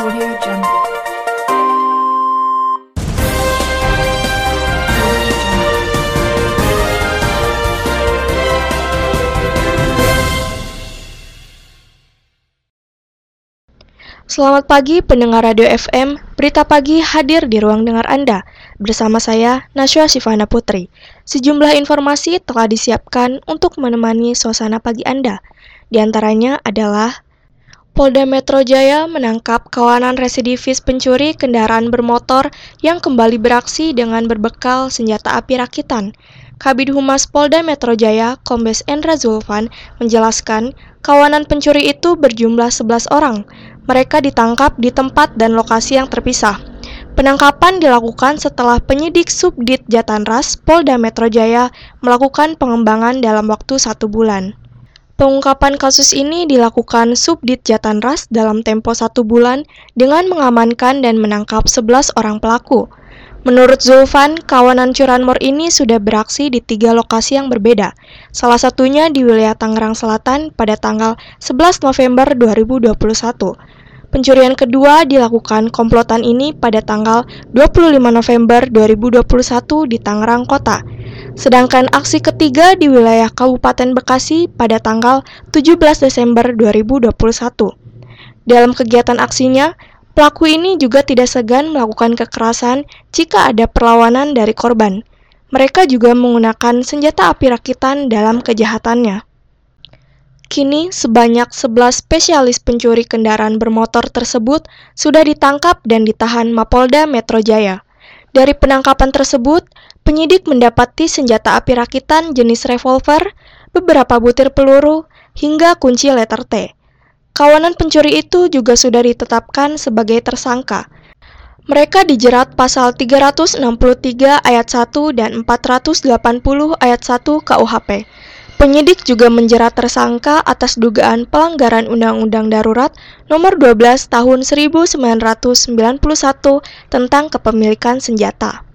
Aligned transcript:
Selamat 0.00 0.32
pagi 14.64 15.04
pendengar 15.04 15.44
Radio 15.44 15.68
FM, 15.68 16.16
Berita 16.32 16.64
Pagi 16.64 17.04
hadir 17.04 17.44
di 17.44 17.60
ruang 17.60 17.84
dengar 17.84 18.08
Anda. 18.08 18.48
Bersama 18.80 19.20
saya, 19.20 19.68
Nasya 19.76 20.08
Sifana 20.08 20.48
Putri. 20.48 20.88
Sejumlah 21.28 21.76
informasi 21.76 22.40
telah 22.40 22.64
disiapkan 22.64 23.44
untuk 23.44 23.76
menemani 23.76 24.32
suasana 24.32 24.80
pagi 24.80 25.04
Anda. 25.04 25.44
Di 25.92 26.00
antaranya 26.00 26.56
adalah 26.64 27.20
Polda 28.00 28.24
Metro 28.24 28.64
Jaya 28.64 29.04
menangkap 29.04 29.68
kawanan 29.68 30.16
residivis 30.16 30.80
pencuri 30.80 31.36
kendaraan 31.36 31.92
bermotor 31.92 32.48
yang 32.80 32.96
kembali 32.96 33.36
beraksi 33.36 33.92
dengan 33.92 34.24
berbekal 34.24 34.88
senjata 34.88 35.36
api 35.36 35.60
rakitan. 35.60 36.16
Kabid 36.56 36.96
Humas 36.96 37.28
Polda 37.28 37.60
Metro 37.60 37.92
Jaya, 37.92 38.40
Kombes 38.40 38.80
Endra 38.88 39.20
Zulfan, 39.20 39.68
menjelaskan 40.00 40.72
kawanan 41.04 41.44
pencuri 41.44 41.92
itu 41.92 42.16
berjumlah 42.16 42.72
11 42.72 43.04
orang. 43.12 43.44
Mereka 43.84 44.24
ditangkap 44.24 44.80
di 44.80 44.88
tempat 44.88 45.36
dan 45.36 45.52
lokasi 45.52 46.00
yang 46.00 46.08
terpisah. 46.08 46.56
Penangkapan 47.20 47.84
dilakukan 47.84 48.40
setelah 48.40 48.80
penyidik 48.80 49.28
Subdit 49.28 49.84
Jatanras 49.92 50.56
Polda 50.56 50.96
Metro 50.96 51.28
Jaya 51.28 51.68
melakukan 52.00 52.56
pengembangan 52.56 53.20
dalam 53.20 53.44
waktu 53.52 53.76
satu 53.76 54.08
bulan. 54.08 54.56
Pengungkapan 55.20 55.76
kasus 55.76 56.16
ini 56.16 56.48
dilakukan 56.48 57.12
Subdit 57.12 57.60
Jatanras 57.60 58.24
dalam 58.32 58.64
tempo 58.64 58.96
satu 58.96 59.20
bulan 59.20 59.68
dengan 59.92 60.24
mengamankan 60.32 61.04
dan 61.04 61.20
menangkap 61.20 61.68
11 61.68 62.16
orang 62.16 62.40
pelaku. 62.40 62.88
Menurut 63.44 63.84
Zulfan, 63.84 64.40
kawanan 64.40 64.96
curanmor 64.96 65.36
ini 65.44 65.68
sudah 65.68 66.00
beraksi 66.00 66.48
di 66.48 66.64
tiga 66.64 66.96
lokasi 66.96 67.36
yang 67.36 67.52
berbeda, 67.52 67.92
salah 68.32 68.56
satunya 68.56 69.12
di 69.12 69.20
wilayah 69.20 69.52
Tangerang 69.52 69.92
Selatan 69.92 70.56
pada 70.56 70.80
tanggal 70.80 71.20
11 71.36 71.84
November 71.84 72.24
2021. 72.32 72.96
Pencurian 74.08 74.56
kedua 74.56 75.04
dilakukan 75.04 75.68
komplotan 75.68 76.24
ini 76.24 76.56
pada 76.56 76.80
tanggal 76.80 77.28
25 77.52 78.00
November 78.08 78.64
2021 78.72 79.20
di 79.84 80.00
Tangerang 80.00 80.48
Kota. 80.48 80.80
Sedangkan 81.38 81.90
aksi 81.92 82.18
ketiga 82.22 82.74
di 82.74 82.90
wilayah 82.90 83.30
Kabupaten 83.30 83.94
Bekasi 83.94 84.50
pada 84.50 84.78
tanggal 84.82 85.22
17 85.54 85.76
Desember 86.02 86.54
2021. 86.54 87.10
Dalam 88.46 88.74
kegiatan 88.74 89.18
aksinya, 89.22 89.76
Pelaku 90.10 90.50
ini 90.50 90.76
juga 90.76 91.00
tidak 91.00 91.30
segan 91.32 91.72
melakukan 91.72 92.18
kekerasan 92.18 92.84
jika 93.14 93.48
ada 93.48 93.70
perlawanan 93.70 94.36
dari 94.36 94.52
korban. 94.52 95.00
Mereka 95.48 95.88
juga 95.88 96.12
menggunakan 96.12 96.84
senjata 96.84 97.32
api 97.32 97.48
rakitan 97.48 98.12
dalam 98.12 98.44
kejahatannya. 98.44 99.24
Kini, 100.50 100.92
sebanyak 100.92 101.54
11 101.54 102.04
spesialis 102.04 102.58
pencuri 102.58 103.06
kendaraan 103.08 103.56
bermotor 103.56 104.12
tersebut 104.12 104.68
sudah 104.98 105.22
ditangkap 105.24 105.78
dan 105.86 106.02
ditahan 106.02 106.50
Mapolda 106.50 107.06
Metro 107.06 107.38
Jaya. 107.38 107.86
Dari 108.36 108.52
penangkapan 108.52 109.14
tersebut, 109.14 109.64
penyidik 110.02 110.48
mendapati 110.48 111.06
senjata 111.06 111.56
api 111.60 111.76
rakitan 111.78 112.32
jenis 112.34 112.66
revolver, 112.66 113.32
beberapa 113.70 114.18
butir 114.18 114.50
peluru, 114.50 115.06
hingga 115.38 115.78
kunci 115.78 116.10
letter 116.10 116.42
T. 116.44 116.74
Kawanan 117.30 117.78
pencuri 117.78 118.20
itu 118.20 118.50
juga 118.50 118.74
sudah 118.74 119.00
ditetapkan 119.06 119.78
sebagai 119.78 120.20
tersangka. 120.20 120.90
Mereka 121.70 122.02
dijerat 122.02 122.58
pasal 122.58 122.98
363 122.98 123.62
ayat 124.42 124.66
1 124.66 125.14
dan 125.14 125.46
480 125.46 126.10
ayat 126.82 127.00
1 127.00 127.46
KUHP. 127.46 127.88
Penyidik 128.60 129.08
juga 129.08 129.32
menjerat 129.32 129.72
tersangka 129.72 130.44
atas 130.44 130.76
dugaan 130.76 131.24
pelanggaran 131.24 131.88
Undang-Undang 131.88 132.52
Darurat 132.52 132.92
Nomor 133.32 133.56
12 133.56 134.12
Tahun 134.12 134.44
1991 134.44 135.96
tentang 136.92 137.24
kepemilikan 137.32 138.04
senjata. 138.04 138.68